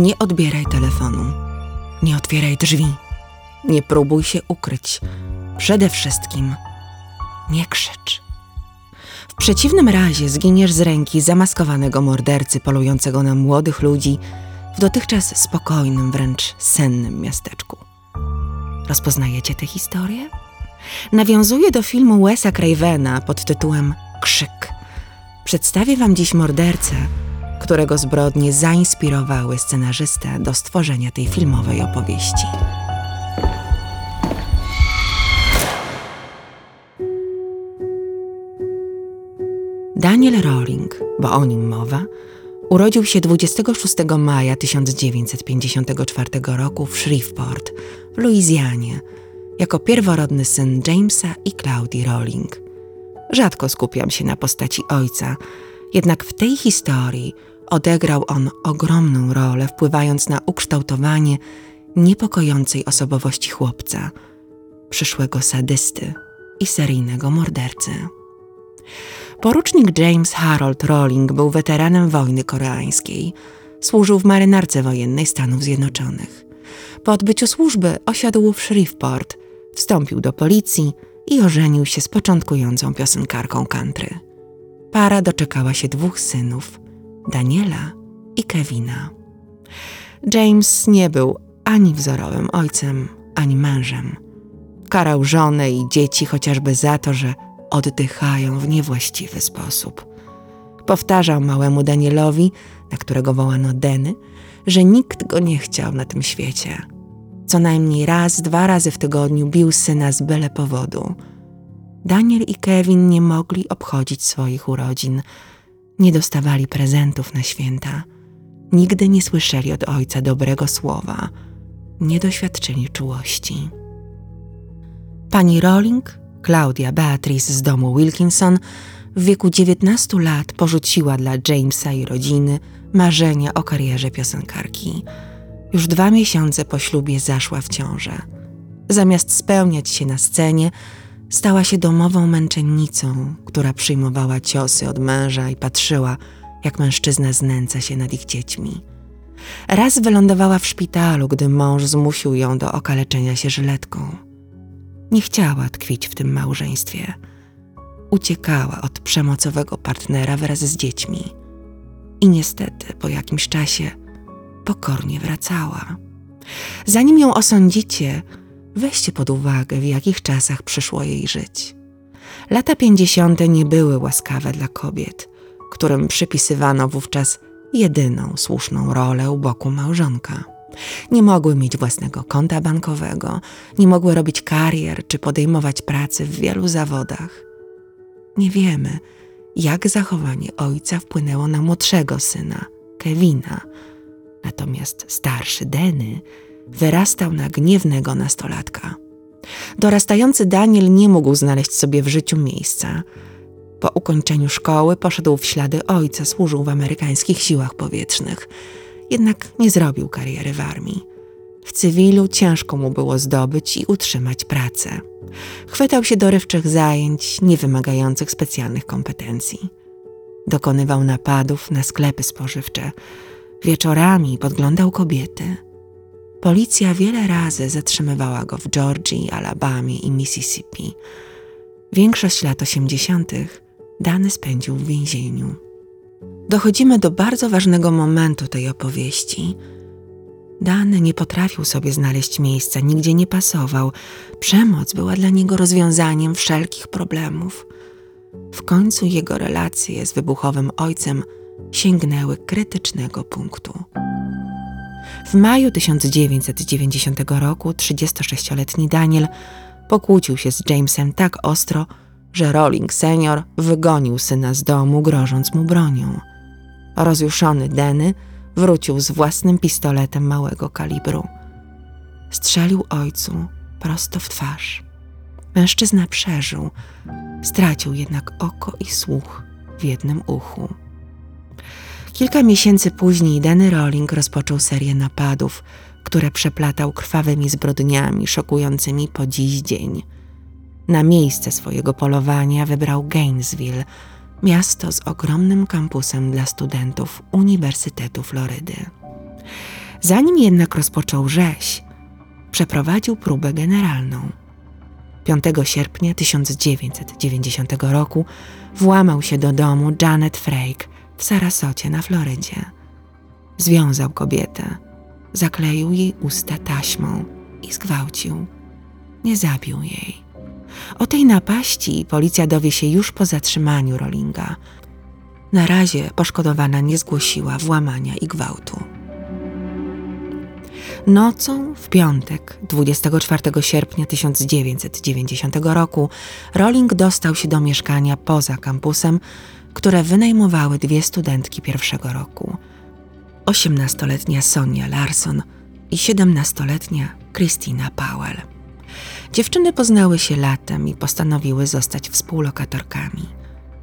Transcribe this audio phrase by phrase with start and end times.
[0.00, 1.32] Nie odbieraj telefonu.
[2.02, 2.86] Nie otwieraj drzwi.
[3.64, 5.00] Nie próbuj się ukryć.
[5.58, 6.54] Przede wszystkim
[7.50, 8.22] nie krzycz.
[9.28, 14.18] W przeciwnym razie zginiesz z ręki zamaskowanego mordercy polującego na młodych ludzi
[14.76, 17.76] w dotychczas spokojnym, wręcz sennym miasteczku.
[18.88, 20.30] Rozpoznajecie tę historię?
[21.12, 24.72] Nawiązuje do filmu Wesa Cravena pod tytułem Krzyk.
[25.44, 26.94] Przedstawię wam dziś mordercę,
[27.60, 32.46] którego zbrodnie zainspirowały scenarzystę do stworzenia tej filmowej opowieści.
[39.96, 42.02] Daniel Rowling, bo o nim mowa,
[42.70, 47.70] urodził się 26 maja 1954 roku w Shreveport,
[48.14, 49.00] w Luizjanie,
[49.58, 52.60] jako pierworodny syn Jamesa i Claudii Rowling.
[53.32, 55.36] Rzadko skupiam się na postaci ojca,
[55.94, 57.34] jednak w tej historii
[57.70, 61.38] odegrał on ogromną rolę, wpływając na ukształtowanie
[61.96, 64.10] niepokojącej osobowości chłopca,
[64.90, 66.14] przyszłego sadysty
[66.60, 67.90] i seryjnego mordercy.
[69.40, 73.32] Porucznik James Harold Rowling był weteranem wojny koreańskiej.
[73.80, 76.44] Służył w marynarce wojennej Stanów Zjednoczonych.
[77.04, 79.36] Po odbyciu służby osiadł w Shreveport,
[79.74, 80.92] wstąpił do policji
[81.26, 84.18] i ożenił się z początkującą piosenkarką country.
[84.92, 86.79] Para doczekała się dwóch synów,
[87.30, 87.92] Daniela
[88.36, 89.10] i Kevina.
[90.34, 94.16] James nie był ani wzorowym ojcem, ani mężem.
[94.88, 97.34] Karał żonę i dzieci chociażby za to, że
[97.70, 100.06] oddychają w niewłaściwy sposób.
[100.86, 102.52] Powtarzał małemu Danielowi,
[102.92, 104.14] na którego wołano Deny,
[104.66, 106.82] że nikt go nie chciał na tym świecie.
[107.46, 111.14] Co najmniej raz, dwa razy w tygodniu bił syna z byle powodu.
[112.04, 115.22] Daniel i Kevin nie mogli obchodzić swoich urodzin,
[116.00, 118.02] nie dostawali prezentów na święta,
[118.72, 121.28] nigdy nie słyszeli od ojca dobrego słowa,
[122.00, 123.70] nie doświadczyli czułości.
[125.30, 128.58] Pani Rowling Claudia Beatrice z domu Wilkinson
[129.16, 132.58] w wieku 19 lat porzuciła dla Jamesa i rodziny
[132.92, 135.04] marzenia o karierze piosenkarki.
[135.72, 138.22] Już dwa miesiące po ślubie zaszła w ciążę.
[138.88, 140.70] Zamiast spełniać się na scenie,
[141.30, 146.16] stała się domową męczennicą, która przyjmowała ciosy od męża i patrzyła,
[146.64, 148.80] jak mężczyzna znęca się nad ich dziećmi.
[149.68, 154.16] Raz wylądowała w szpitalu, gdy mąż zmusił ją do okaleczenia się żyletką.
[155.10, 157.14] Nie chciała tkwić w tym małżeństwie.
[158.10, 161.24] Uciekała od przemocowego partnera wraz z dziećmi.
[162.20, 163.90] I niestety po jakimś czasie
[164.64, 165.96] pokornie wracała.
[166.86, 168.22] Zanim ją osądzicie,
[168.76, 171.74] weźcie pod uwagę, w jakich czasach przyszło jej żyć.
[172.50, 175.28] Lata pięćdziesiąte nie były łaskawe dla kobiet,
[175.70, 177.38] którym przypisywano wówczas
[177.72, 180.44] jedyną słuszną rolę u boku małżonka.
[181.10, 183.40] Nie mogły mieć własnego konta bankowego,
[183.78, 187.44] nie mogły robić karier czy podejmować pracy w wielu zawodach.
[188.36, 188.98] Nie wiemy,
[189.56, 192.64] jak zachowanie ojca wpłynęło na młodszego syna,
[192.98, 193.60] Kevina.
[194.44, 196.20] Natomiast starszy Denny
[196.70, 198.94] wyrastał na gniewnego nastolatka.
[199.78, 203.02] Dorastający Daniel nie mógł znaleźć sobie w życiu miejsca.
[203.80, 208.48] Po ukończeniu szkoły poszedł w ślady ojca, służył w amerykańskich siłach powietrznych–
[209.10, 211.02] jednak nie zrobił kariery w armii.
[211.64, 215.00] W cywilu ciężko mu było zdobyć i utrzymać pracę.
[215.66, 219.68] Chwytał się dorywczych zajęć, nie wymagających specjalnych kompetencji.
[220.46, 222.92] Dokonywał napadów na sklepy spożywcze.
[223.64, 225.56] Wieczorami podglądał kobiety.
[226.40, 230.94] Policja wiele razy zatrzymywała go w Georgii, Alabamie i Mississippi.
[231.92, 233.62] Większość lat osiemdziesiątych
[234.00, 235.54] Dany spędził w więzieniu
[236.50, 239.56] dochodzimy do bardzo ważnego momentu tej opowieści.
[240.60, 243.92] Dany nie potrafił sobie znaleźć miejsca, nigdzie nie pasował.
[244.40, 247.66] Przemoc była dla niego rozwiązaniem wszelkich problemów.
[248.52, 251.22] W końcu jego relacje z wybuchowym ojcem
[251.72, 253.72] sięgnęły krytycznego punktu.
[255.30, 259.28] W maju 1990 roku 36-letni Daniel
[259.88, 261.86] pokłócił się z Jamesem tak ostro,
[262.32, 266.20] że Rolling senior wygonił syna z domu, grożąc mu bronią.
[266.96, 268.14] Rozjuszony Denny
[268.56, 271.26] wrócił z własnym pistoletem małego kalibru.
[272.30, 273.46] Strzelił ojcu
[273.80, 274.82] prosto w twarz.
[275.54, 276.70] Mężczyzna przeżył,
[277.42, 279.42] stracił jednak oko i słuch
[279.78, 280.74] w jednym uchu.
[282.12, 285.64] Kilka miesięcy później Denny Rolling rozpoczął serię napadów,
[286.04, 290.02] które przeplatał krwawymi zbrodniami szokującymi po dziś dzień.
[290.88, 293.84] Na miejsce swojego polowania wybrał Gainesville,
[294.42, 298.74] miasto z ogromnym kampusem dla studentów Uniwersytetu Florydy.
[300.00, 301.84] Zanim jednak rozpoczął rzeź,
[302.50, 304.28] przeprowadził próbę generalną.
[305.24, 308.24] 5 sierpnia 1990 roku
[308.74, 310.88] włamał się do domu Janet Frake
[311.20, 312.64] w Sarasocie na Florydzie.
[313.58, 314.76] Związał kobietę,
[315.32, 317.24] zakleił jej usta taśmą
[317.62, 318.46] i zgwałcił.
[319.24, 320.24] Nie zabił jej.
[320.98, 324.56] O tej napaści policja dowie się już po zatrzymaniu Rollinga.
[325.52, 328.80] Na razie poszkodowana nie zgłosiła włamania i gwałtu.
[331.06, 336.10] Nocą w piątek, 24 sierpnia 1990 roku,
[336.54, 339.20] Rowling dostał się do mieszkania poza kampusem,
[339.74, 342.56] które wynajmowały dwie studentki pierwszego roku.
[343.46, 345.42] 18-letnia Sonia Larson
[345.90, 348.36] i 17-letnia Christina Powell.
[349.32, 353.26] Dziewczyny poznały się latem i postanowiły zostać współlokatorkami.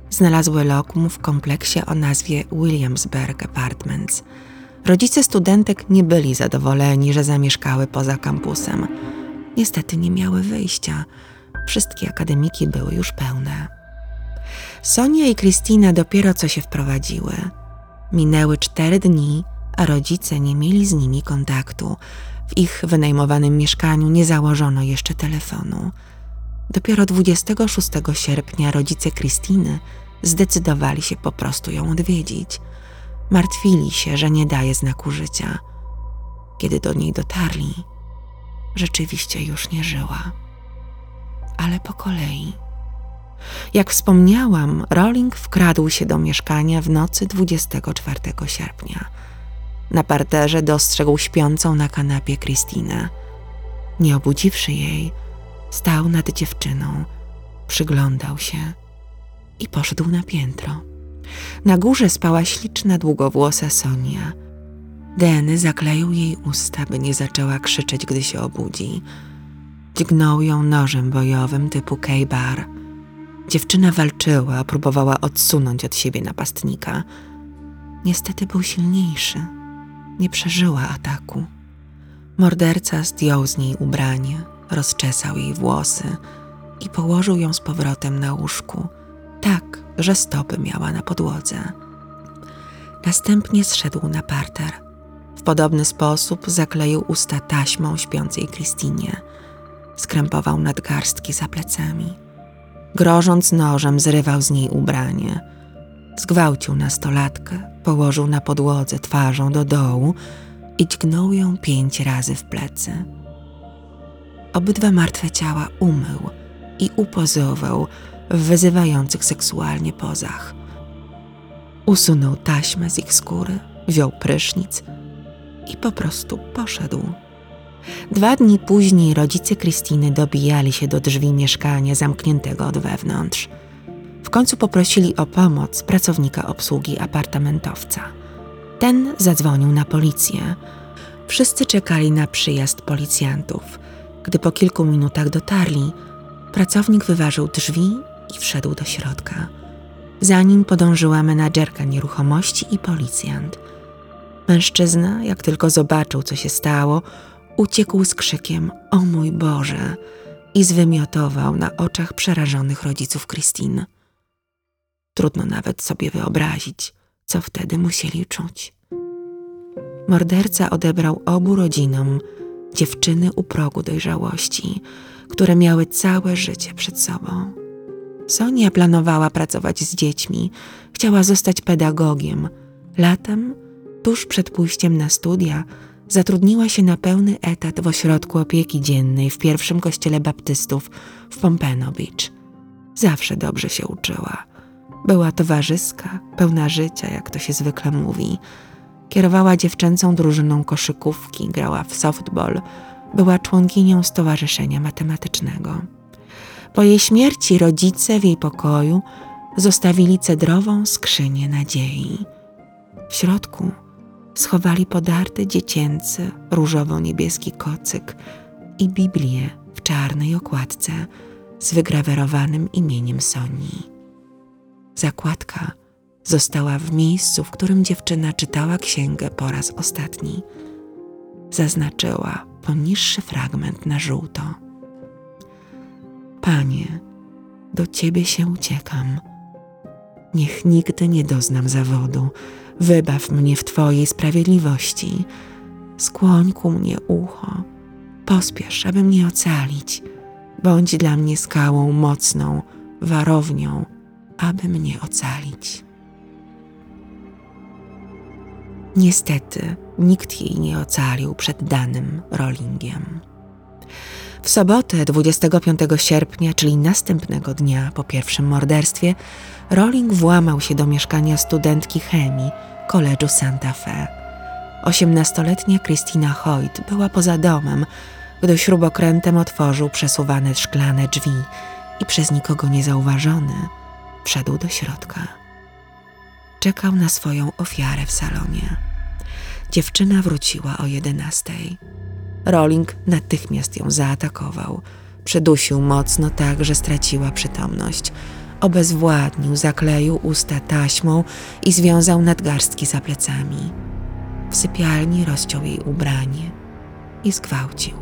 [0.09, 4.23] Znalazły lokum w kompleksie o nazwie Williamsburg Apartments.
[4.85, 8.87] Rodzice studentek nie byli zadowoleni, że zamieszkały poza kampusem.
[9.57, 11.05] Niestety nie miały wyjścia.
[11.67, 13.76] Wszystkie akademiki były już pełne.
[14.87, 17.33] Sonia i Kristina dopiero co się wprowadziły.
[18.11, 19.43] Minęły cztery dni,
[19.77, 21.95] a rodzice nie mieli z nimi kontaktu.
[22.47, 25.91] W ich wynajmowanym mieszkaniu nie założono jeszcze telefonu.
[26.69, 29.79] Dopiero 26 sierpnia rodzice Kristiny
[30.21, 32.61] zdecydowali się po prostu ją odwiedzić.
[33.29, 35.59] Martwili się, że nie daje znaku życia.
[36.57, 37.73] Kiedy do niej dotarli,
[38.75, 40.31] rzeczywiście już nie żyła.
[41.57, 42.66] Ale po kolei.
[43.73, 49.05] Jak wspomniałam, Rowling wkradł się do mieszkania w nocy 24 sierpnia.
[49.91, 53.09] Na parterze dostrzegł śpiącą na kanapie Kristinę.
[53.99, 55.11] Nie obudziwszy jej,
[55.69, 57.03] stał nad dziewczyną,
[57.67, 58.57] przyglądał się
[59.59, 60.81] i poszedł na piętro.
[61.65, 64.33] Na górze spała śliczna, długowłosa Sonia.
[65.17, 69.01] Deny zakleił jej usta, by nie zaczęła krzyczeć, gdy się obudzi.
[69.95, 72.76] Dźgnął ją nożem bojowym typu K-bar.
[73.47, 77.03] Dziewczyna walczyła, próbowała odsunąć od siebie napastnika.
[78.05, 79.45] Niestety był silniejszy.
[80.19, 81.45] Nie przeżyła ataku.
[82.37, 84.41] Morderca zdjął z niej ubranie,
[84.71, 86.17] rozczesał jej włosy
[86.79, 88.87] i położył ją z powrotem na łóżku,
[89.41, 91.71] tak, że stopy miała na podłodze.
[93.05, 94.71] Następnie zszedł na parter.
[95.35, 99.21] W podobny sposób zakleił usta taśmą śpiącej Kristinie.
[99.95, 102.26] Skrępował nadgarstki za plecami.
[102.97, 105.39] Grożąc nożem, zrywał z niej ubranie.
[106.17, 110.13] Zgwałcił nastolatkę, położył na podłodze twarzą do dołu
[110.77, 113.05] i dźgnął ją pięć razy w plecy.
[114.53, 116.29] Obydwa martwe ciała umył
[116.79, 117.87] i upozował,
[118.31, 120.53] w wyzywających seksualnie pozach.
[121.85, 124.83] Usunął taśmę z ich skóry, wziął prysznic
[125.73, 127.09] i po prostu poszedł.
[128.11, 133.49] Dwa dni później rodzice Krystyny dobijali się do drzwi mieszkania zamkniętego od wewnątrz.
[134.23, 138.01] W końcu poprosili o pomoc pracownika obsługi apartamentowca.
[138.79, 140.55] Ten zadzwonił na policję.
[141.27, 143.79] Wszyscy czekali na przyjazd policjantów.
[144.23, 145.91] Gdy po kilku minutach dotarli,
[146.53, 147.97] pracownik wyważył drzwi
[148.35, 149.47] i wszedł do środka.
[150.21, 153.59] Za nim podążyła menadżerka nieruchomości i policjant.
[154.47, 157.01] Mężczyzna, jak tylko zobaczył, co się stało,
[157.57, 159.95] uciekł z krzykiem: O mój Boże!
[160.53, 163.85] i zwymiotował na oczach przerażonych rodziców Christine.
[165.13, 166.93] Trudno nawet sobie wyobrazić,
[167.25, 168.73] co wtedy musieli czuć.
[170.07, 172.19] Morderca odebrał obu rodzinom
[172.73, 174.81] dziewczyny u progu dojrzałości,
[175.29, 177.53] które miały całe życie przed sobą.
[178.27, 180.51] Sonia planowała pracować z dziećmi,
[180.93, 182.49] chciała zostać pedagogiem.
[182.97, 183.55] Latem,
[184.03, 185.63] tuż przed pójściem na studia,
[186.09, 190.89] zatrudniła się na pełny etat w ośrodku opieki dziennej w pierwszym kościele baptystów
[191.29, 192.31] w Pompano Beach.
[192.95, 194.43] Zawsze dobrze się uczyła.
[195.07, 198.37] Była towarzyska, pełna życia, jak to się zwykle mówi.
[199.09, 202.61] Kierowała dziewczęcą drużyną koszykówki, grała w softball,
[203.13, 205.81] była członkinią Stowarzyszenia Matematycznego.
[206.73, 209.01] Po jej śmierci rodzice w jej pokoju
[209.57, 212.17] zostawili cedrową skrzynię nadziei.
[213.09, 213.71] W środku
[214.37, 218.15] schowali podarty dziecięcy różowo-niebieski kocyk
[218.79, 220.91] i Biblię w czarnej okładce
[221.59, 223.89] z wygrawerowanym imieniem Sonii.
[224.95, 225.71] Zakładka
[226.23, 230.41] została w miejscu, w którym dziewczyna czytała księgę po raz ostatni.
[231.51, 234.41] Zaznaczyła poniższy fragment na żółto.
[236.41, 236.99] Panie,
[237.73, 239.19] do Ciebie się uciekam.
[240.33, 242.29] Niech nigdy nie doznam zawodu,
[242.79, 245.25] wybaw mnie w Twojej sprawiedliwości.
[245.97, 247.63] Skłoń ku mnie ucho,
[248.25, 250.03] pospiesz, aby mnie ocalić.
[250.63, 252.61] Bądź dla mnie skałą mocną,
[253.01, 253.85] warownią,
[254.37, 255.83] aby mnie ocalić.
[258.95, 263.19] Niestety, nikt jej nie ocalił przed danym Rollingiem.
[264.47, 269.15] W sobotę 25 sierpnia, czyli następnego dnia po pierwszym morderstwie,
[269.69, 272.51] Rolling włamał się do mieszkania studentki chemii
[272.87, 274.07] koledżu Santa Fe.
[274.83, 277.85] Osiemnastoletnia Christina Hoyt była poza domem,
[278.43, 281.31] gdy śrubokrętem otworzył przesuwane szklane drzwi
[281.99, 283.53] i przez nikogo niezauważony
[284.25, 285.27] wszedł do środka.
[286.59, 288.75] Czekał na swoją ofiarę w salonie.
[289.71, 291.77] Dziewczyna wróciła o jedenastej.
[292.51, 294.81] Rolling natychmiast ją zaatakował.
[295.23, 298.11] Przydusił mocno tak, że straciła przytomność.
[298.61, 301.23] Obezwładnił, zakleił usta taśmą
[301.65, 303.71] i związał nadgarstki za plecami.
[304.51, 306.51] W sypialni rozciął jej ubranie
[307.23, 307.93] i zgwałcił.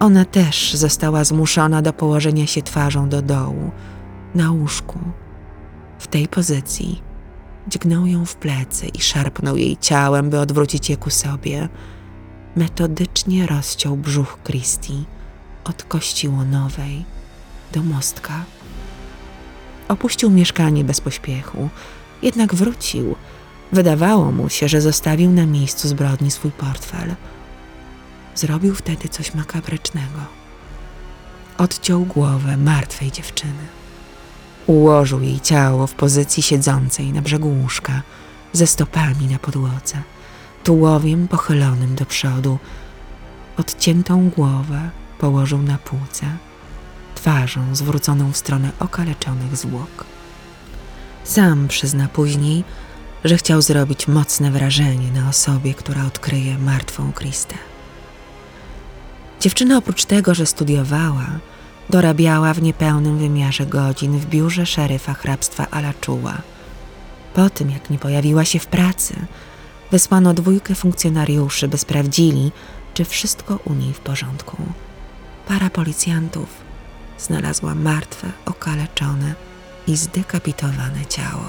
[0.00, 3.70] Ona też została zmuszona do położenia się twarzą do dołu,
[4.34, 4.98] na łóżku.
[5.98, 7.02] W tej pozycji
[7.68, 11.68] dźgnął ją w plecy i szarpnął jej ciałem, by odwrócić je ku sobie.
[12.56, 15.04] Metodycznie rozciął brzuch Christie
[15.64, 17.04] od kości łonowej
[17.72, 18.44] do mostka.
[19.88, 21.68] Opuścił mieszkanie bez pośpiechu,
[22.22, 23.16] jednak wrócił.
[23.72, 27.14] Wydawało mu się, że zostawił na miejscu zbrodni swój portfel.
[28.34, 30.20] Zrobił wtedy coś makabrycznego.
[31.58, 33.66] Odciął głowę martwej dziewczyny.
[34.66, 38.02] Ułożył jej ciało w pozycji siedzącej na brzegu łóżka,
[38.52, 40.02] ze stopami na podłodze,
[40.64, 42.58] tułowiem pochylonym do przodu.
[43.56, 46.26] Odciętą głowę położył na półce,
[47.14, 50.04] twarzą zwróconą w stronę okaleczonych zwłok.
[51.24, 52.64] Sam przyzna później,
[53.24, 57.54] że chciał zrobić mocne wrażenie na osobie, która odkryje martwą Kristę.
[59.40, 61.26] Dziewczyna oprócz tego, że studiowała,
[61.90, 66.38] dorabiała w niepełnym wymiarze godzin w biurze szeryfa hrabstwa Alaczuła.
[67.34, 69.14] Po tym, jak nie pojawiła się w pracy,
[69.90, 72.52] wysłano dwójkę funkcjonariuszy, by sprawdzili,
[72.94, 74.56] czy wszystko u niej w porządku.
[75.48, 76.48] Para policjantów
[77.18, 79.34] znalazła martwe, okaleczone
[79.86, 81.44] i zdekapitowane ciało.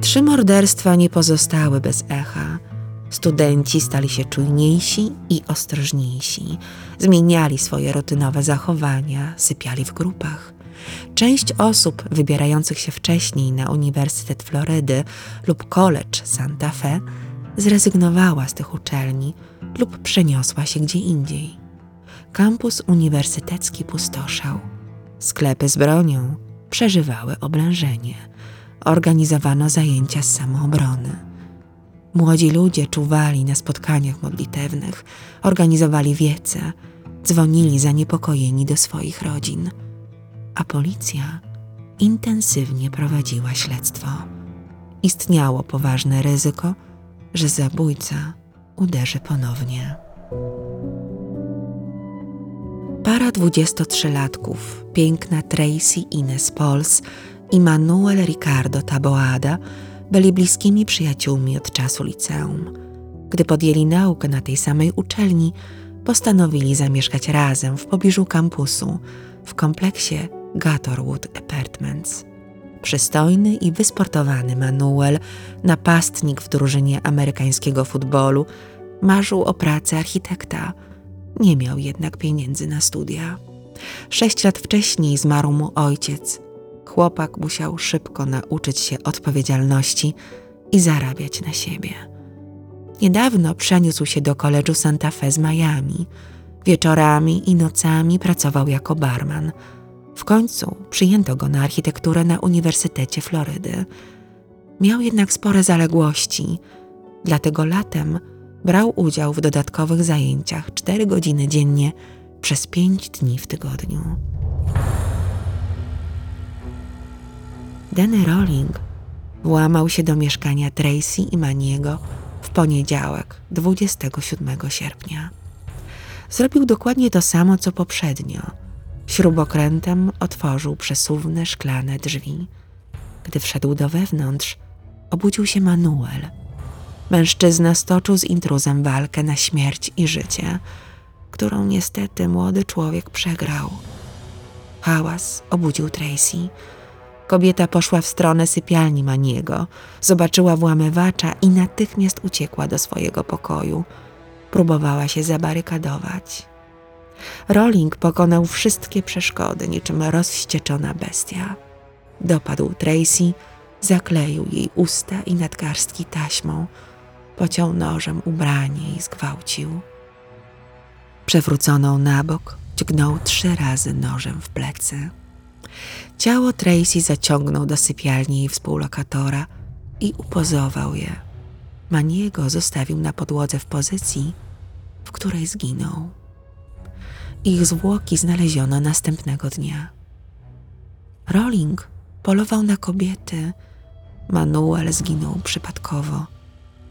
[0.00, 2.58] Trzy morderstwa nie pozostały bez echa.
[3.10, 6.58] Studenci stali się czujniejsi i ostrożniejsi,
[6.98, 10.51] zmieniali swoje rutynowe zachowania, sypiali w grupach.
[11.14, 15.04] Część osób wybierających się wcześniej na Uniwersytet Florydy
[15.46, 17.00] lub College Santa Fe
[17.56, 19.34] zrezygnowała z tych uczelni
[19.78, 21.56] lub przeniosła się gdzie indziej.
[22.32, 24.58] Kampus uniwersytecki pustoszał.
[25.18, 26.36] Sklepy z bronią
[26.70, 28.14] przeżywały oblężenie.
[28.84, 31.32] Organizowano zajęcia z samoobrony.
[32.14, 35.04] Młodzi ludzie czuwali na spotkaniach modlitewnych,
[35.42, 36.72] organizowali wiece,
[37.24, 39.70] dzwonili zaniepokojeni do swoich rodzin,
[40.54, 41.40] a policja
[41.98, 44.08] intensywnie prowadziła śledztwo.
[45.02, 46.74] Istniało poważne ryzyko,
[47.34, 48.32] że zabójca
[48.76, 49.96] uderzy ponownie.
[53.04, 54.56] Para 23-latków,
[54.92, 57.02] piękna Tracy Ines Pauls
[57.50, 59.58] i Manuel Ricardo Taboada
[60.10, 62.72] byli bliskimi przyjaciółmi od czasu liceum.
[63.30, 65.52] Gdy podjęli naukę na tej samej uczelni,
[66.04, 68.98] postanowili zamieszkać razem w pobliżu kampusu
[69.44, 70.18] w kompleksie
[70.54, 72.24] Gatherwood Apartments.
[72.82, 75.18] Przystojny i wysportowany Manuel,
[75.64, 78.46] napastnik w drużynie amerykańskiego futbolu,
[79.02, 80.72] marzył o pracy architekta.
[81.40, 83.38] Nie miał jednak pieniędzy na studia.
[84.10, 86.40] Sześć lat wcześniej zmarł mu ojciec,
[86.94, 90.14] Chłopak musiał szybko nauczyć się odpowiedzialności
[90.72, 91.90] i zarabiać na siebie.
[93.02, 96.06] Niedawno przeniósł się do koledżu Santa Fe z Miami.
[96.66, 99.52] Wieczorami i nocami pracował jako barman.
[100.22, 103.84] W końcu przyjęto go na architekturę na Uniwersytecie Florydy.
[104.80, 106.58] Miał jednak spore zaległości,
[107.24, 108.20] dlatego latem
[108.64, 111.92] brał udział w dodatkowych zajęciach cztery godziny dziennie
[112.40, 114.00] przez pięć dni w tygodniu.
[117.92, 118.80] Danny Rolling
[119.44, 121.98] włamał się do mieszkania Tracy i Maniego
[122.42, 125.30] w poniedziałek, 27 sierpnia.
[126.30, 128.62] Zrobił dokładnie to samo, co poprzednio.
[129.06, 132.46] Śrubokrętem otworzył przesuwne szklane drzwi.
[133.24, 134.58] Gdy wszedł do wewnątrz,
[135.10, 136.28] obudził się Manuel.
[137.10, 140.58] Mężczyzna stoczył z intruzem walkę na śmierć i życie,
[141.30, 143.70] którą niestety młody człowiek przegrał.
[144.80, 146.48] Hałas obudził Tracy
[147.32, 149.66] Kobieta poszła w stronę sypialni Maniego,
[150.00, 153.84] zobaczyła włamywacza i natychmiast uciekła do swojego pokoju.
[154.50, 156.46] Próbowała się zabarykadować.
[157.48, 161.56] Rolling pokonał wszystkie przeszkody, niczym rozwścieczona bestia.
[162.20, 163.32] Dopadł Tracy,
[163.80, 166.66] zakleił jej usta i nadgarstki taśmą,
[167.36, 169.80] pociął nożem ubranie i zgwałcił.
[171.26, 175.10] Przewróconą na bok, dźgnął trzy razy nożem w plecy.
[176.18, 179.46] Ciało Tracy zaciągnął do sypialni jej współlokatora
[180.00, 181.16] i upozował je.
[181.90, 184.34] Maniego zostawił na podłodze w pozycji,
[185.04, 186.10] w której zginął.
[187.44, 189.88] Ich zwłoki znaleziono następnego dnia.
[191.28, 191.88] Rolling
[192.22, 193.52] polował na kobiety.
[194.28, 196.26] Manuel zginął przypadkowo.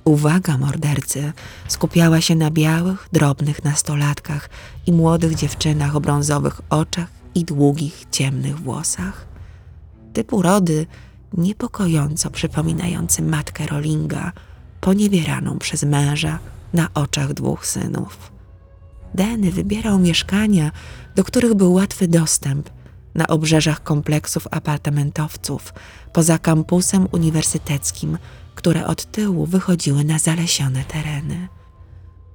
[0.03, 1.33] Uwaga mordercy
[1.67, 4.49] skupiała się na białych, drobnych nastolatkach
[4.87, 9.27] i młodych dziewczynach o brązowych oczach i długich, ciemnych włosach.
[10.13, 10.85] Typ urody
[11.33, 14.31] niepokojąco przypominający matkę Rollinga,
[14.81, 16.39] poniewieraną przez męża
[16.73, 18.31] na oczach dwóch synów.
[19.15, 20.71] Denny wybierał mieszkania,
[21.15, 22.69] do których był łatwy dostęp,
[23.15, 25.73] na obrzeżach kompleksów apartamentowców,
[26.13, 28.17] poza kampusem uniwersyteckim,
[28.55, 31.47] które od tyłu wychodziły na zalesione tereny.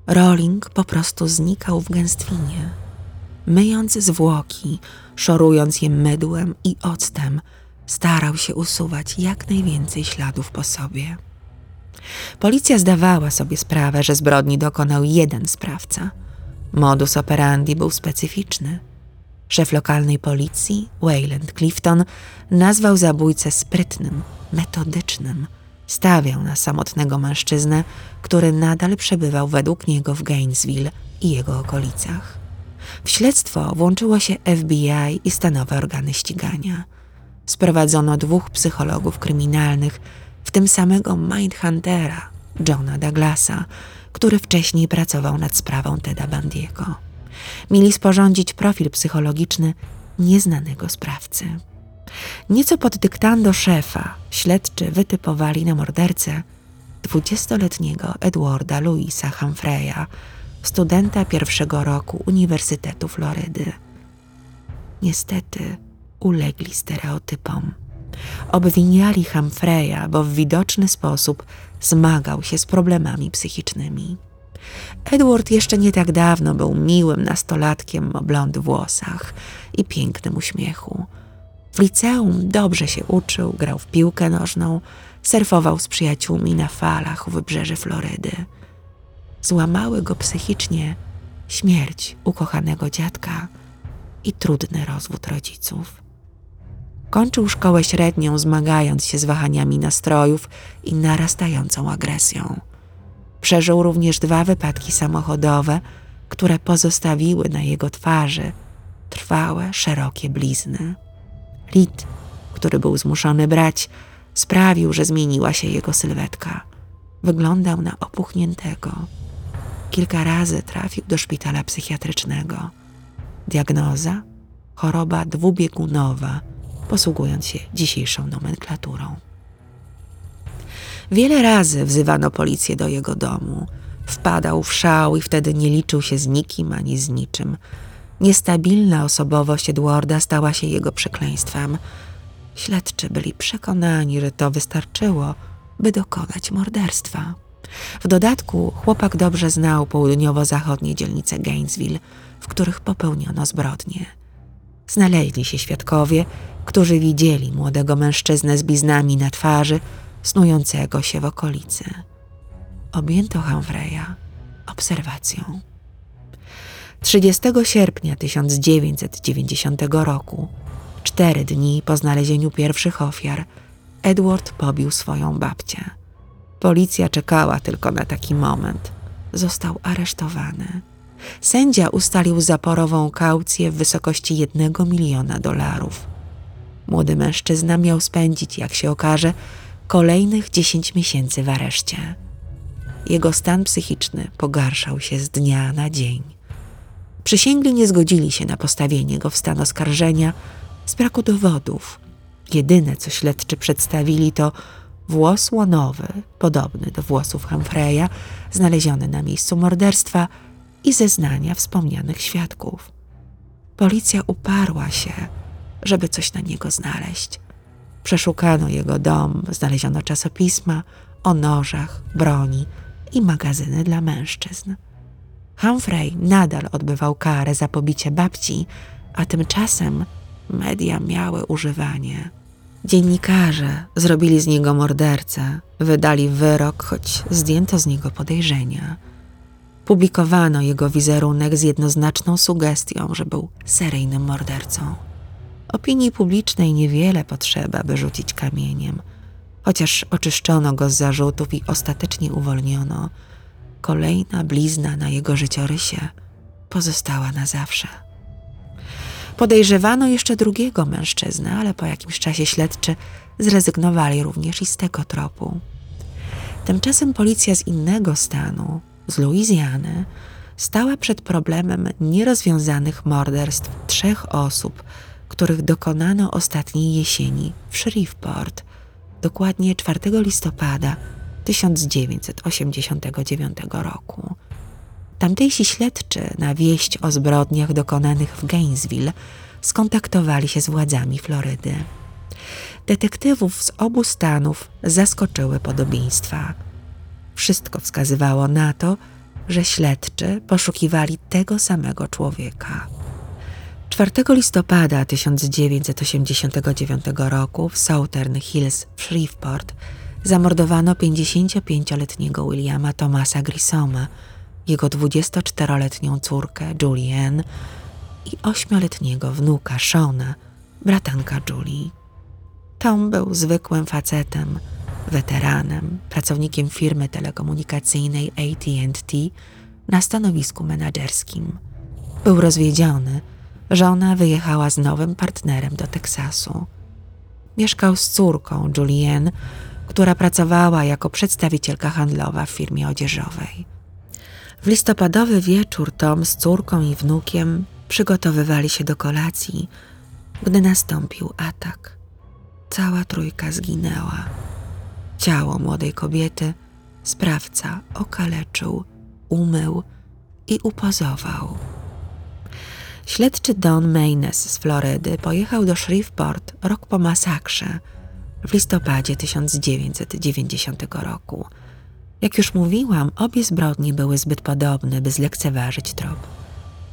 [0.06, 2.71] Rolling po prostu znikał w gęstwinie.
[3.47, 4.78] Myjąc zwłoki,
[5.16, 7.40] szorując je mydłem i octem,
[7.87, 11.16] starał się usuwać jak najwięcej śladów po sobie.
[12.40, 16.11] Policja zdawała sobie sprawę, że zbrodni dokonał jeden sprawca.
[16.73, 18.78] Modus operandi był specyficzny.
[19.49, 22.04] Szef lokalnej policji, Wayland Clifton,
[22.50, 25.46] nazwał zabójcę sprytnym, metodycznym.
[25.87, 27.85] Stawiał na samotnego mężczyznę,
[28.23, 32.38] który nadal przebywał według niego w Gainesville i jego okolicach.
[33.04, 36.84] W śledztwo włączyło się FBI i stanowe organy ścigania.
[37.47, 40.00] Sprowadzono dwóch psychologów kryminalnych,
[40.45, 42.30] w tym samego Mindhuntera,
[42.69, 43.64] Johna Douglasa,
[44.16, 46.94] który wcześniej pracował nad sprawą Teda Bandiego.
[47.70, 49.74] Mieli sporządzić profil psychologiczny
[50.18, 51.44] nieznanego sprawcy.
[52.50, 56.42] Nieco pod dyktando szefa śledczy wytypowali na mordercę
[57.02, 60.06] dwudziestoletniego Edwarda Louisa Humphreya,
[60.62, 63.72] studenta pierwszego roku Uniwersytetu Florydy.
[65.02, 65.76] Niestety
[66.20, 67.74] ulegli stereotypom.
[68.52, 71.44] Obwiniali Humphreya, bo w widoczny sposób
[71.80, 74.16] zmagał się z problemami psychicznymi.
[75.04, 79.34] Edward jeszcze nie tak dawno był miłym nastolatkiem o blond włosach
[79.78, 81.06] i pięknym uśmiechu.
[81.72, 84.80] W liceum dobrze się uczył, grał w piłkę nożną,
[85.22, 88.32] surfował z przyjaciółmi na falach u wybrzeży Florydy.
[89.42, 90.96] Złamały go psychicznie
[91.48, 93.48] śmierć ukochanego dziadka
[94.24, 96.05] i trudny rozwód rodziców.
[97.16, 100.48] Kończył szkołę średnią, zmagając się z wahaniami nastrojów
[100.84, 102.60] i narastającą agresją.
[103.40, 105.80] Przeżył również dwa wypadki samochodowe,
[106.28, 108.52] które pozostawiły na jego twarzy
[109.10, 110.94] trwałe, szerokie blizny.
[111.74, 112.06] Lit,
[112.52, 113.88] który był zmuszony brać,
[114.34, 116.64] sprawił, że zmieniła się jego sylwetka.
[117.22, 118.92] Wyglądał na opuchniętego.
[119.90, 122.70] Kilka razy trafił do szpitala psychiatrycznego.
[123.48, 124.22] Diagnoza?
[124.74, 126.40] Choroba dwubiegunowa,
[126.86, 129.16] posługując się dzisiejszą nomenklaturą.
[131.10, 133.66] Wiele razy wzywano policję do jego domu.
[134.06, 137.56] Wpadał w szał i wtedy nie liczył się z nikim ani z niczym.
[138.20, 141.78] Niestabilna osobowość Edwarda stała się jego przekleństwem.
[142.54, 145.34] Śledczy byli przekonani, że to wystarczyło,
[145.80, 147.34] by dokonać morderstwa.
[148.00, 151.99] W dodatku chłopak dobrze znał południowo-zachodnie dzielnice Gainesville,
[152.40, 154.06] w których popełniono zbrodnie.
[154.88, 156.25] Znaleźli się świadkowie,
[156.64, 159.80] którzy widzieli młodego mężczyznę z bliznami na twarzy,
[160.22, 161.84] snującego się w okolicy.
[162.92, 164.14] Objęto Humphrey'a
[164.66, 165.60] obserwacją.
[167.00, 170.49] 30 sierpnia 1990 roku,
[171.02, 173.44] cztery dni po znalezieniu pierwszych ofiar,
[174.02, 175.90] Edward pobił swoją babcię.
[176.60, 178.92] Policja czekała tylko na taki moment.
[179.32, 180.80] Został aresztowany.
[181.41, 186.06] Sędzia ustalił zaporową kaucję w wysokości jednego miliona dolarów.
[186.86, 189.34] Młody mężczyzna miał spędzić, jak się okaże,
[189.86, 192.15] kolejnych dziesięć miesięcy w areszcie.
[193.06, 196.23] Jego stan psychiczny pogarszał się z dnia na dzień.
[197.25, 200.32] Przysięgli nie zgodzili się na postawienie go w stan oskarżenia
[200.86, 202.00] z braku dowodów.
[202.54, 204.52] Jedyne, co śledczy przedstawili, to
[205.08, 206.06] włos łonowy,
[206.39, 208.08] podobny do włosów Humphrey'a,
[208.52, 210.28] znaleziony na miejscu morderstwa
[210.86, 212.92] i zeznania wspomnianych świadków.
[213.76, 215.12] Policja uparła się,
[215.82, 217.40] żeby coś na niego znaleźć.
[218.02, 220.82] Przeszukano jego dom, znaleziono czasopisma
[221.22, 222.66] o nożach, broni
[223.12, 224.75] i magazyny dla mężczyzn.
[225.60, 228.66] Humphrey nadal odbywał karę za pobicie babci,
[229.14, 230.04] a tymczasem
[230.50, 232.30] media miały używanie.
[232.84, 238.96] Dziennikarze zrobili z niego mordercę, wydali wyrok, choć zdjęto z niego podejrzenia.
[239.86, 244.94] Publikowano jego wizerunek z jednoznaczną sugestią, że był seryjnym mordercą.
[245.68, 249.02] Opinii publicznej niewiele potrzeba, by rzucić kamieniem.
[249.62, 253.10] Chociaż oczyszczono go z zarzutów i ostatecznie uwolniono,
[253.80, 256.08] kolejna blizna na jego życiorysie
[256.68, 257.88] pozostała na zawsze.
[259.36, 262.96] Podejrzewano jeszcze drugiego mężczyznę, ale po jakimś czasie śledczy
[263.38, 265.60] zrezygnowali również i z tego tropu.
[266.64, 270.04] Tymczasem policja z innego stanu, z Luizjany,
[270.56, 274.82] stała przed problemem nierozwiązanych morderstw trzech osób,
[275.28, 278.64] których dokonano ostatniej jesieni w Shreveport,
[279.23, 280.97] dokładnie 4 listopada
[281.45, 284.34] 1989 roku.
[285.19, 289.12] Tamtejsi śledczy na wieść o zbrodniach dokonanych w Gainesville
[289.62, 291.75] skontaktowali się z władzami Florydy.
[292.86, 296.65] Detektywów z obu stanów zaskoczyły podobieństwa.
[297.36, 298.96] Wszystko wskazywało na to,
[299.49, 302.86] że śledczy poszukiwali tego samego człowieka.
[303.88, 309.75] 4 listopada 1989 roku w Southern Hills w Shreveport
[310.25, 314.06] zamordowano 55-letniego Williama Thomasa Grissoma,
[314.68, 317.44] jego 24-letnią córkę Julianne
[318.32, 320.34] i 8-letniego wnuka Shona,
[320.84, 321.90] bratanka Julie.
[322.78, 324.58] Tom był zwykłym facetem,
[325.12, 329.16] weteranem, pracownikiem firmy telekomunikacyjnej AT&T
[329.88, 331.58] na stanowisku menedżerskim.
[332.25, 333.21] Był rozwiedziony,
[333.71, 336.66] żona wyjechała z nowym partnerem do Teksasu.
[337.58, 339.32] Mieszkał z córką Julianne,
[339.86, 343.66] która pracowała jako przedstawicielka handlowa w firmie odzieżowej.
[344.62, 349.69] W listopadowy wieczór Tom z córką i wnukiem przygotowywali się do kolacji,
[350.42, 351.97] gdy nastąpił atak.
[352.71, 354.46] Cała trójka zginęła.
[355.18, 356.54] Ciało młodej kobiety
[357.02, 358.84] sprawca okaleczył,
[359.28, 359.82] umył
[360.46, 361.58] i upozował.
[363.06, 367.78] Śledczy Don Maynes z Florydy pojechał do Shreveport rok po masakrze
[368.48, 371.46] w listopadzie 1990 roku.
[372.22, 376.18] Jak już mówiłam, obie zbrodnie były zbyt podobne, by zlekceważyć trop.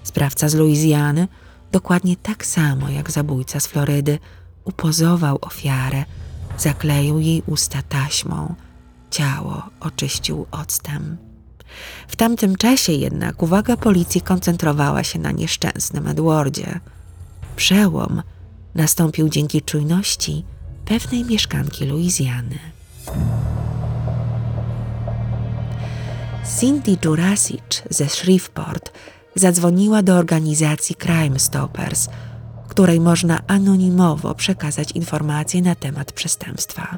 [0.04, 1.28] Sprawca z Luizjany,
[1.72, 4.20] dokładnie tak samo jak zabójca z Florydy,
[4.66, 6.06] upozował ofiarę,
[6.58, 8.56] zakleił jej usta taśmą,
[9.12, 11.18] ciało oczyścił octem.
[12.08, 16.80] W tamtym czasie jednak uwaga policji koncentrowała się na nieszczęsnym Edwardzie.
[17.56, 18.22] Przełom
[18.76, 20.46] nastąpił dzięki czujności
[20.86, 22.60] pewnej mieszkanki Luizjany.
[26.60, 28.92] Cindy Jurasic ze Shreveport
[29.36, 32.10] zadzwoniła do organizacji Crime Stoppers,
[32.74, 36.98] której można anonimowo przekazać informacje na temat przestępstwa.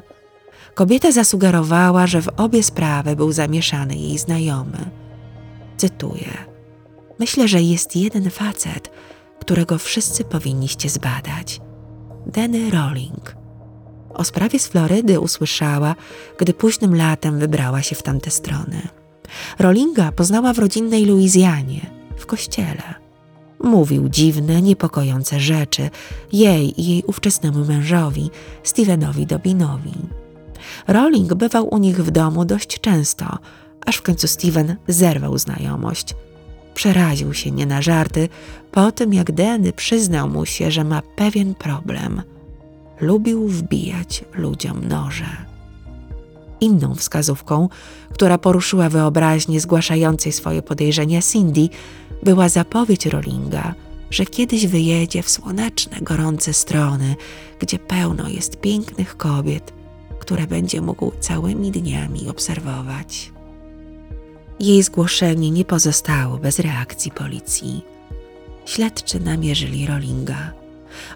[0.74, 4.90] Kobieta zasugerowała, że w obie sprawy był zamieszany jej znajomy.
[5.76, 6.32] Cytuję:
[7.18, 8.90] Myślę, że jest jeden facet,
[9.40, 11.60] którego wszyscy powinniście zbadać.
[12.26, 13.36] Denny Rolling.
[14.14, 15.94] O sprawie z Florydy usłyszała,
[16.38, 18.88] gdy późnym latem wybrała się w tamte strony.
[19.58, 21.80] Rollinga poznała w rodzinnej Luizjanie,
[22.16, 23.05] w kościele.
[23.64, 25.90] Mówił dziwne, niepokojące rzeczy
[26.32, 28.30] jej i jej ówczesnemu mężowi,
[28.62, 29.92] Stevenowi Dobinowi.
[30.88, 33.38] Rowling bywał u nich w domu dość często,
[33.86, 36.14] aż w końcu Steven zerwał znajomość.
[36.74, 38.28] Przeraził się nie na żarty
[38.72, 42.22] po tym, jak Denny przyznał mu się, że ma pewien problem.
[43.00, 45.26] Lubił wbijać ludziom noże.
[46.60, 47.68] Inną wskazówką,
[48.12, 51.68] która poruszyła wyobraźnię zgłaszającej swoje podejrzenia Cindy,
[52.22, 53.74] była zapowiedź Rollinga,
[54.10, 57.16] że kiedyś wyjedzie w słoneczne, gorące strony,
[57.58, 59.72] gdzie pełno jest pięknych kobiet,
[60.18, 63.32] które będzie mógł całymi dniami obserwować.
[64.60, 67.82] Jej zgłoszenie nie pozostało bez reakcji policji.
[68.64, 70.52] Śledczy namierzyli Rollinga.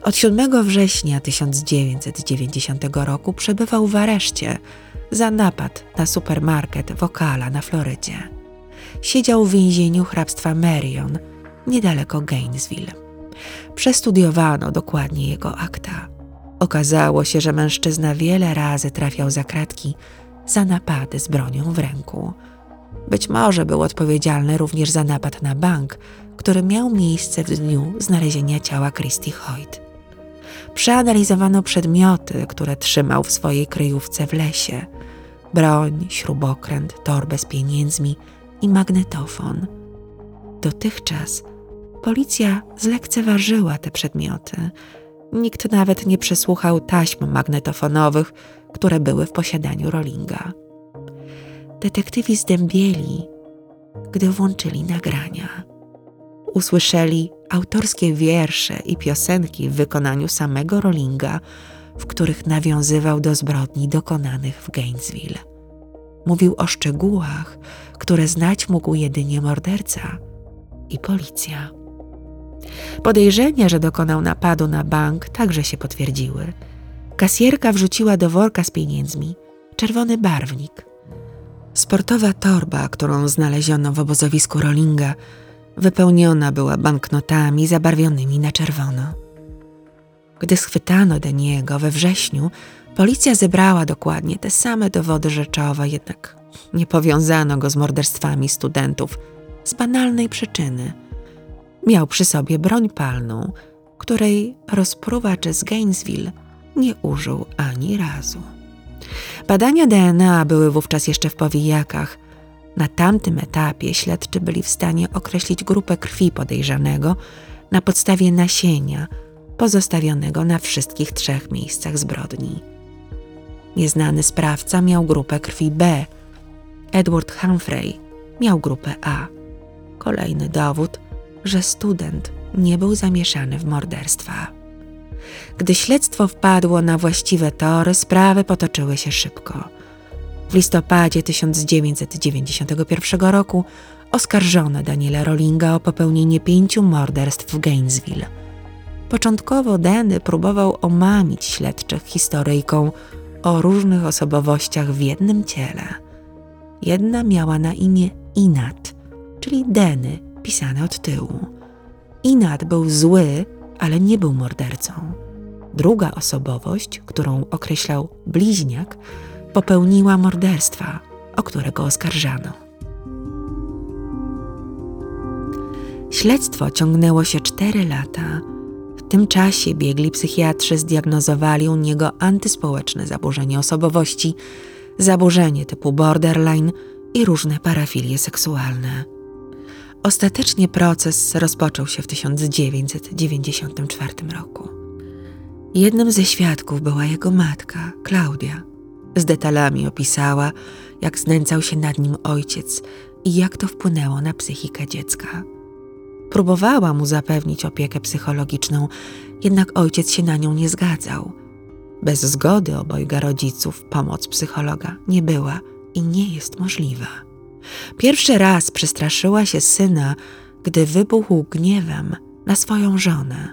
[0.02, 4.58] Od 7 września 1990 roku przebywał w areszcie
[5.10, 8.39] za napad na supermarket Wokala na Florydzie.
[9.02, 11.18] Siedział w więzieniu hrabstwa Marion,
[11.66, 12.92] niedaleko Gainesville.
[13.74, 16.08] Przestudiowano dokładnie jego akta.
[16.58, 19.94] Okazało się, że mężczyzna wiele razy trafiał za kratki
[20.46, 22.32] za napady z bronią w ręku.
[23.08, 25.98] Być może był odpowiedzialny również za napad na bank,
[26.36, 29.80] który miał miejsce w dniu znalezienia ciała Christy Hoyt.
[30.74, 34.86] Przeanalizowano przedmioty, które trzymał w swojej kryjówce w lesie:
[35.54, 38.16] broń, śrubokręt, torbę z pieniędzmi
[38.62, 39.66] i magnetofon.
[40.62, 41.42] Dotychczas
[42.02, 44.70] policja zlekceważyła te przedmioty.
[45.32, 48.32] Nikt nawet nie przesłuchał taśm magnetofonowych,
[48.72, 50.52] które były w posiadaniu Rollinga.
[51.80, 53.26] Detektywi zdębieli,
[54.12, 55.62] gdy włączyli nagrania.
[56.54, 61.40] Usłyszeli autorskie wiersze i piosenki w wykonaniu samego Rollinga,
[61.98, 65.49] w których nawiązywał do zbrodni dokonanych w Gainesville.
[66.26, 67.58] Mówił o szczegółach,
[67.98, 70.18] które znać mógł jedynie morderca
[70.90, 71.70] i policja.
[73.02, 76.52] Podejrzenia, że dokonał napadu na bank, także się potwierdziły.
[77.16, 79.34] Kasjerka wrzuciła do worka z pieniędzmi
[79.76, 80.86] czerwony barwnik.
[81.74, 85.14] Sportowa torba, którą znaleziono w obozowisku Rollinga,
[85.76, 89.02] wypełniona była banknotami zabarwionymi na czerwono.
[90.38, 92.50] Gdy schwytano Deniego we wrześniu,
[93.00, 96.36] policja zebrała dokładnie te same dowody rzeczowe, jednak
[96.74, 99.18] nie powiązano go z morderstwami studentów
[99.64, 100.92] z banalnej przyczyny.
[101.86, 103.52] Miał przy sobie broń palną,
[103.98, 106.32] której rozpruwacz z Gainesville
[106.76, 108.42] nie użył ani razu.
[109.48, 112.18] Badania DNA były wówczas jeszcze w powijakach.
[112.76, 117.16] Na tamtym etapie śledczy byli w stanie określić grupę krwi podejrzanego
[117.70, 119.06] na podstawie nasienia
[119.56, 122.79] pozostawionego na wszystkich trzech miejscach zbrodni.
[123.76, 126.06] Nieznany sprawca miał grupę krwi B.
[126.92, 128.00] Edward Humphrey
[128.40, 129.26] miał grupę A.
[129.98, 131.00] Kolejny dowód,
[131.44, 134.46] że student nie był zamieszany w morderstwa.
[135.58, 139.64] Gdy śledztwo wpadło na właściwe tory, sprawy potoczyły się szybko.
[140.50, 143.64] W listopadzie 1991 roku
[144.12, 148.26] oskarżono Daniela Rollinga o popełnienie pięciu morderstw w Gainesville.
[149.08, 152.92] Początkowo Denny próbował omamić śledczych historyjką
[153.42, 155.82] o różnych osobowościach w jednym ciele.
[156.82, 158.94] Jedna miała na imię Inat,
[159.40, 161.46] czyli Denny, pisane od tyłu.
[162.22, 163.44] Inat był zły,
[163.78, 164.92] ale nie był mordercą.
[165.74, 168.98] Druga osobowość, którą określał bliźniak,
[169.52, 171.00] popełniła morderstwa,
[171.36, 172.52] o którego oskarżano.
[176.10, 178.49] Śledztwo ciągnęło się cztery lata.
[179.10, 184.34] Tym czasie biegli psychiatrzy zdiagnozowali u niego antyspołeczne zaburzenie osobowości,
[184.98, 186.72] zaburzenie typu borderline
[187.14, 189.04] i różne parafilie seksualne.
[190.02, 194.68] Ostatecznie proces rozpoczął się w 1994 roku.
[195.74, 198.62] Jednym ze świadków była jego matka, Klaudia.
[199.16, 200.52] Z detalami opisała,
[201.00, 202.82] jak znęcał się nad nim ojciec
[203.24, 205.42] i jak to wpłynęło na psychikę dziecka.
[206.30, 208.88] Próbowała mu zapewnić opiekę psychologiczną,
[209.44, 211.32] jednak ojciec się na nią nie zgadzał.
[212.02, 215.60] Bez zgody obojga rodziców pomoc psychologa nie była
[215.94, 217.06] i nie jest możliwa.
[217.96, 220.14] Pierwszy raz przestraszyła się syna,
[220.62, 222.16] gdy wybuchł gniewem
[222.46, 223.52] na swoją żonę.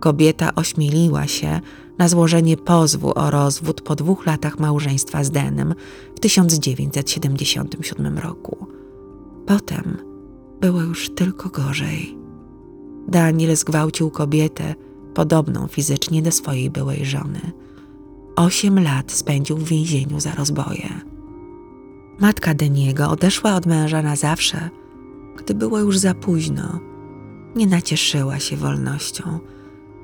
[0.00, 1.60] Kobieta ośmieliła się
[1.98, 5.74] na złożenie pozwu o rozwód po dwóch latach małżeństwa z Denem
[6.16, 8.66] w 1977 roku.
[9.46, 10.09] Potem
[10.60, 12.18] było już tylko gorzej.
[13.08, 14.74] Daniel zgwałcił kobietę
[15.14, 17.40] podobną fizycznie do swojej byłej żony.
[18.36, 21.00] Osiem lat spędził w więzieniu za rozboje.
[22.20, 24.70] Matka Deniego odeszła od męża na zawsze,
[25.36, 26.80] gdy było już za późno.
[27.56, 29.38] Nie nacieszyła się wolnością.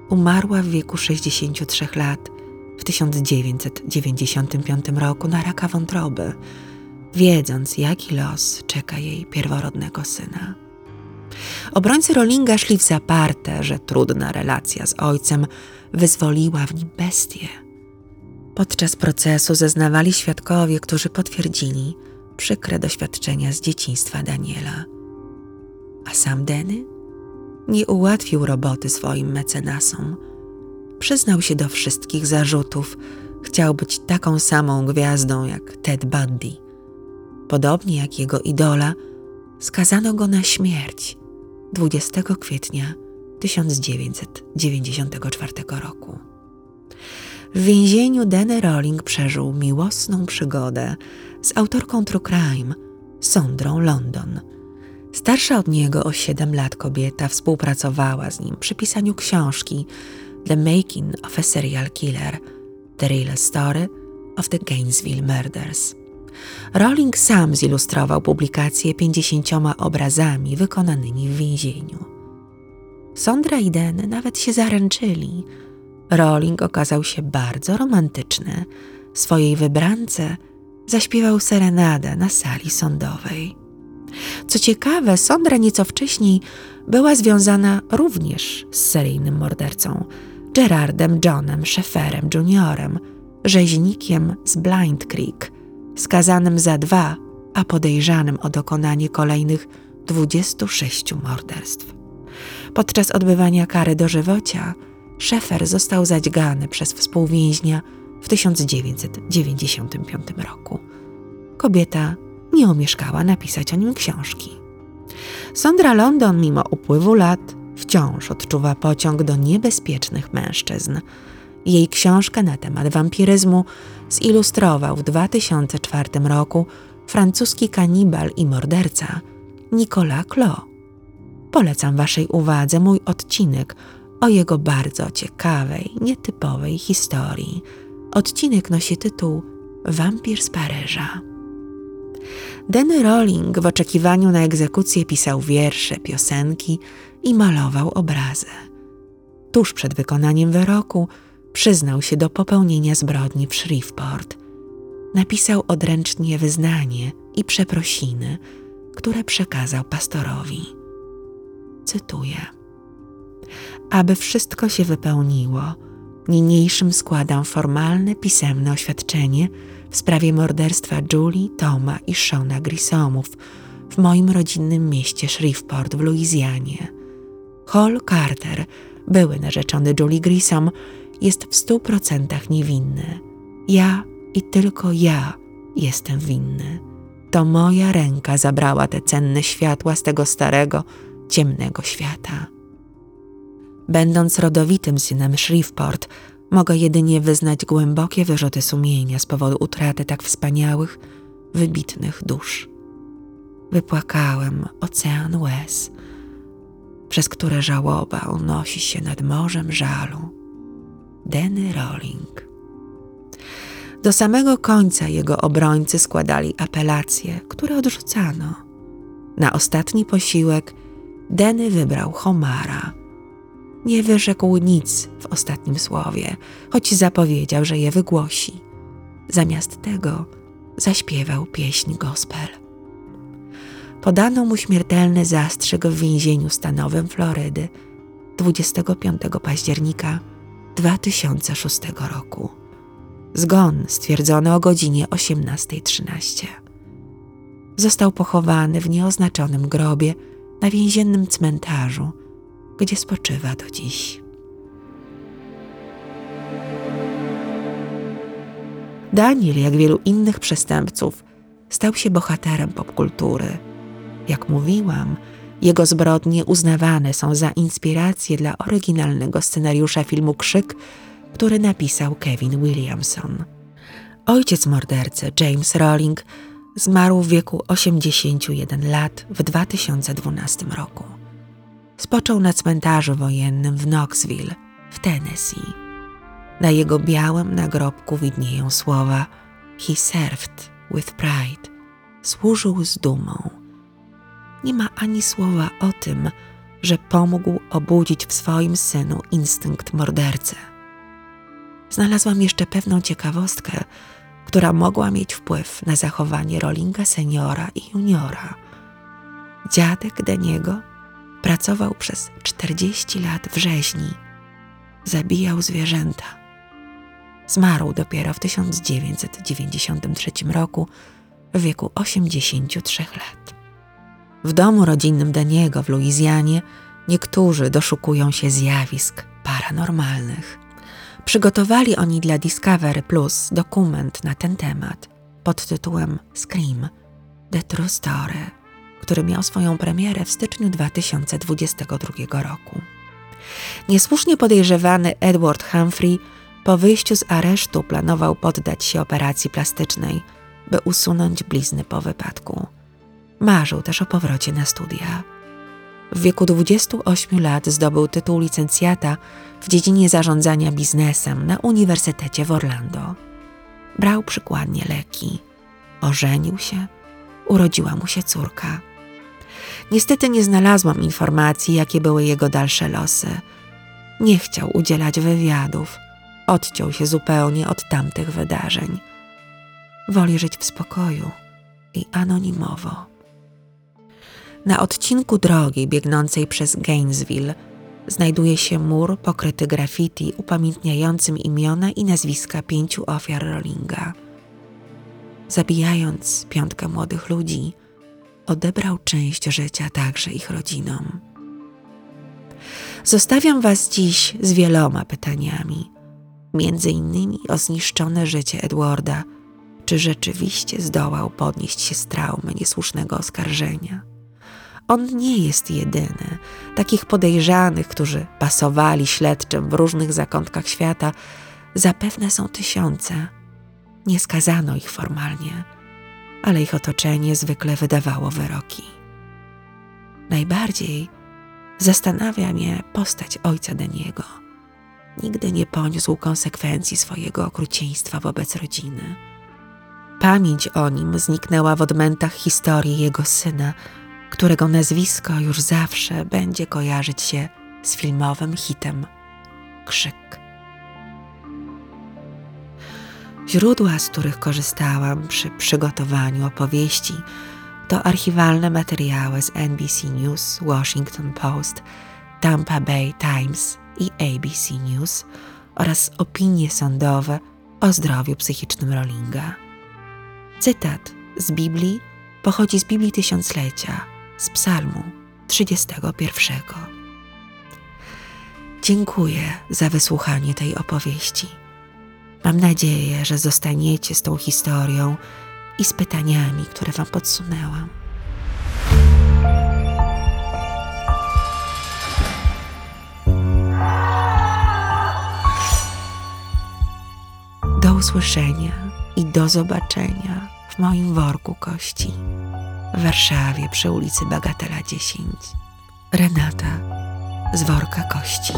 [0.09, 2.31] Umarła w wieku 63 lat
[2.79, 6.33] w 1995 roku na raka wątroby,
[7.17, 10.55] wiedząc, jaki los czeka jej pierworodnego syna.
[11.73, 15.47] Obrońcy Rollinga szli w zaparte, że trudna relacja z ojcem
[15.93, 17.49] wyzwoliła w nim bestię.
[18.55, 21.95] Podczas procesu zeznawali świadkowie, którzy potwierdzili
[22.37, 24.85] przykre doświadczenia z dzieciństwa Daniela.
[26.11, 26.85] A sam Denny
[27.69, 30.17] nie ułatwił roboty swoim mecenasom.
[30.99, 32.97] Przyznał się do wszystkich zarzutów,
[33.43, 36.66] chciał być taką samą gwiazdą jak Ted Bundy.
[37.49, 38.95] Podobnie jak jego idola,
[39.59, 41.19] skazano go na śmierć
[41.73, 42.95] 20 kwietnia
[43.41, 46.19] 1994 roku.
[47.55, 50.97] W więzieniu Danny Rowling przeżył miłosną przygodę
[51.43, 52.75] z autorką True Crime,
[53.21, 54.41] Sondrą London.
[55.13, 59.87] Starsza od niego o 7 lat kobieta współpracowała z nim przy pisaniu książki
[60.47, 62.39] The Making of a Serial Killer–
[62.97, 63.89] The Real Story
[64.37, 65.95] of the Gainesville Murders.
[66.75, 72.05] Rowling sam zilustrował publikację 50 obrazami wykonanymi w więzieniu.
[73.15, 75.45] Sondra i Den nawet się zaręczyli–
[76.11, 78.65] Rowling okazał się bardzo romantyczny.
[79.15, 80.37] Swojej wybrance
[80.87, 83.57] zaśpiewał serenadę na sali sądowej.
[84.49, 86.41] Co ciekawe, Sondra nieco wcześniej
[86.89, 90.05] była związana również z seryjnym mordercą
[90.55, 93.01] Gerardem Johnem Schaefferem Jr.,
[93.45, 95.53] rzeźnikiem z Blind Creek,
[95.97, 97.17] skazanym za dwa,
[97.55, 99.69] a podejrzanym o dokonanie kolejnych
[100.07, 101.95] 26 morderstw.
[102.75, 104.75] Podczas odbywania kary dożywocia
[105.19, 107.83] Schaeffer został zadźgany przez współwięźnia
[108.23, 110.79] w 1995 roku.
[111.57, 112.15] Kobieta
[112.53, 114.51] nie omieszkała napisać o nim książki.
[115.55, 121.01] Sondra London, mimo upływu lat, wciąż odczuwa pociąg do niebezpiecznych mężczyzn.
[121.67, 123.65] Jej książkę na temat wampiryzmu
[124.11, 126.67] zilustrował w 2004 roku
[127.07, 129.21] francuski kanibal i morderca
[129.73, 130.61] Nicolas Clos.
[131.51, 133.77] Polecam Waszej uwadze mój odcinek
[134.21, 137.63] o jego bardzo ciekawej, nietypowej historii.
[138.13, 139.43] Odcinek nosi tytuł
[139.85, 141.21] Wampir z Paryża.
[142.69, 146.79] Denny Rowling w oczekiwaniu na egzekucję pisał wiersze, piosenki
[147.23, 148.47] i malował obrazy.
[149.53, 151.09] Tuż przed wykonaniem wyroku
[151.57, 154.37] przyznał się do popełnienia zbrodni w Shreveport.
[155.15, 158.39] Napisał odręcznie wyznanie i przeprosiny,
[158.97, 160.61] które przekazał pastorowi.
[161.85, 162.37] Cytuję:
[163.91, 165.63] Aby wszystko się wypełniło,
[166.29, 169.49] niniejszym składam formalne pisemne oświadczenie
[169.91, 173.27] w sprawie morderstwa Julie, Toma i Shona Grisomów
[173.91, 176.89] w moim rodzinnym mieście Shreveport w Luizjanie.
[177.67, 178.65] Hall Carter,
[179.09, 180.71] były narzeczony Julie Grissom,
[181.21, 183.21] jest w stu procentach niewinny.
[183.69, 185.35] Ja i tylko ja
[185.77, 186.79] jestem winny.
[187.31, 190.85] To moja ręka zabrała te cenne światła z tego starego,
[191.29, 192.47] ciemnego świata.
[193.89, 196.09] Będąc rodowitym synem Shreveport,
[196.51, 200.99] mogę jedynie wyznać głębokie wyrzuty sumienia z powodu utraty tak wspaniałych,
[201.55, 202.69] wybitnych dusz.
[203.73, 205.91] Wypłakałem ocean łez,
[207.09, 210.36] przez które żałoba unosi się nad morzem żalu.
[211.27, 212.47] Denny Rowling.
[214.03, 218.55] Do samego końca jego obrońcy składali apelacje, które odrzucano.
[219.37, 220.75] Na ostatni posiłek
[221.31, 222.93] Denny wybrał Homara.
[223.85, 226.37] Nie wyrzekł nic w ostatnim słowie,
[226.71, 228.61] choć zapowiedział, że je wygłosi.
[229.29, 230.25] Zamiast tego
[230.77, 232.49] zaśpiewał pieśń gospel.
[234.03, 237.69] Podano mu śmiertelny zastrzyk w więzieniu stanowym Florydy
[238.39, 240.21] 25 października
[240.77, 241.81] 2006
[242.15, 242.51] roku.
[243.35, 246.47] Zgon stwierdzono o godzinie 18.13.
[247.77, 250.15] Został pochowany w nieoznaczonym grobie
[250.63, 252.13] na więziennym cmentarzu,
[252.79, 254.23] gdzie spoczywa do dziś.
[259.13, 261.25] Daniel, jak wielu innych przestępców,
[261.69, 263.59] stał się bohaterem popkultury.
[264.29, 265.17] Jak mówiłam,
[265.63, 270.75] jego zbrodnie uznawane są za inspirację dla oryginalnego scenariusza filmu Krzyk,
[271.35, 273.45] który napisał Kevin Williamson.
[274.27, 276.25] Ojciec mordercy, James Rowling,
[276.77, 281.05] zmarł w wieku 81 lat w 2012 roku.
[281.97, 284.55] Spoczął na cmentarzu wojennym w Knoxville,
[284.91, 285.73] w Tennessee.
[286.61, 289.27] Na jego białym nagrobku widnieją słowa
[289.87, 291.77] He served with pride.
[292.23, 293.66] Służył z dumą.
[294.67, 296.31] Nie ma ani słowa o tym,
[296.83, 300.57] że pomógł obudzić w swoim synu instynkt mordercy.
[301.91, 303.85] Znalazłam jeszcze pewną ciekawostkę,
[304.47, 308.55] która mogła mieć wpływ na zachowanie Rollinga seniora i juniora.
[309.73, 310.81] Dziadek Deniego
[311.43, 314.11] pracował przez 40 lat w rzeźni.
[315.05, 316.25] Zabijał zwierzęta.
[317.47, 320.89] Zmarł dopiero w 1993 roku
[321.55, 323.56] w wieku 83 lat.
[324.47, 326.63] W domu rodzinnym Deniego w Luizjanie
[327.09, 330.59] niektórzy doszukują się zjawisk paranormalnych.
[331.25, 335.09] Przygotowali oni dla Discovery Plus dokument na ten temat
[335.45, 336.89] pod tytułem Scream
[337.51, 338.51] The True Story,
[339.01, 342.81] który miał swoją premierę w styczniu 2022 roku.
[343.89, 346.19] Niesłusznie podejrzewany Edward Humphrey
[346.65, 350.23] po wyjściu z aresztu planował poddać się operacji plastycznej,
[350.71, 352.76] by usunąć blizny po wypadku.
[353.41, 355.23] Marzył też o powrocie na studia.
[356.13, 359.17] W wieku 28 lat zdobył tytuł licencjata
[359.61, 363.15] w dziedzinie zarządzania biznesem na Uniwersytecie w Orlando.
[363.99, 365.39] Brał przykładnie leki.
[366.01, 366.87] Ożenił się,
[367.47, 368.81] urodziła mu się córka.
[369.91, 373.41] Niestety nie znalazłam informacji, jakie były jego dalsze losy.
[374.21, 375.99] Nie chciał udzielać wywiadów.
[376.47, 379.01] odciął się zupełnie od tamtych wydarzeń.
[380.09, 381.31] Woli żyć w spokoju
[381.95, 383.16] i anonimowo.
[384.67, 387.55] Na odcinku drogi biegnącej przez Gainesville
[388.07, 394.13] znajduje się mur pokryty graffiti upamiętniającym imiona i nazwiska pięciu ofiar Rollinga.
[395.49, 397.73] Zabijając piątkę młodych ludzi,
[398.47, 401.21] odebrał część życia także ich rodzinom.
[403.05, 405.91] Zostawiam Was dziś z wieloma pytaniami,
[406.55, 409.25] między innymi o zniszczone życie Edwarda,
[409.85, 414.16] czy rzeczywiście zdołał podnieść się z traumy niesłusznego oskarżenia.
[414.89, 416.39] On nie jest jedyny.
[416.75, 421.13] Takich podejrzanych, którzy pasowali śledczym w różnych zakątkach świata,
[421.75, 423.27] zapewne są tysiące.
[424.07, 425.65] Nie skazano ich formalnie,
[426.43, 428.83] ale ich otoczenie zwykle wydawało wyroki.
[430.31, 431.09] Najbardziej
[431.79, 434.23] zastanawia mnie postać ojca Deniego.
[435.23, 439.17] Nigdy nie poniósł konsekwencji swojego okrucieństwa wobec rodziny.
[440.21, 443.75] Pamięć o nim zniknęła w odmętach historii jego syna,
[444.37, 447.49] którego nazwisko już zawsze będzie kojarzyć się
[447.83, 449.07] z filmowym hitem
[449.87, 450.41] Krzyk.
[453.49, 457.15] Źródła, z których korzystałam przy przygotowaniu opowieści,
[457.89, 461.83] to archiwalne materiały z NBC News, Washington Post,
[462.41, 465.25] Tampa Bay Times i ABC News
[465.75, 467.39] oraz opinie sądowe
[467.81, 469.55] o zdrowiu psychicznym Rollinga.
[470.61, 472.01] Cytat z Biblii
[472.43, 475.03] pochodzi z Biblii Tysiąclecia, z Psalmu
[475.49, 476.57] 31.
[478.83, 481.49] Dziękuję za wysłuchanie tej opowieści.
[482.45, 485.17] Mam nadzieję, że zostaniecie z tą historią
[485.79, 487.89] i z pytaniami, które Wam podsunęłam.
[497.83, 498.73] Do usłyszenia
[499.17, 502.13] i do zobaczenia w moim worku kości
[502.97, 505.27] w Warszawie przy ulicy Bagatela 10.
[506.13, 506.79] Renata
[507.55, 508.53] z worka kości.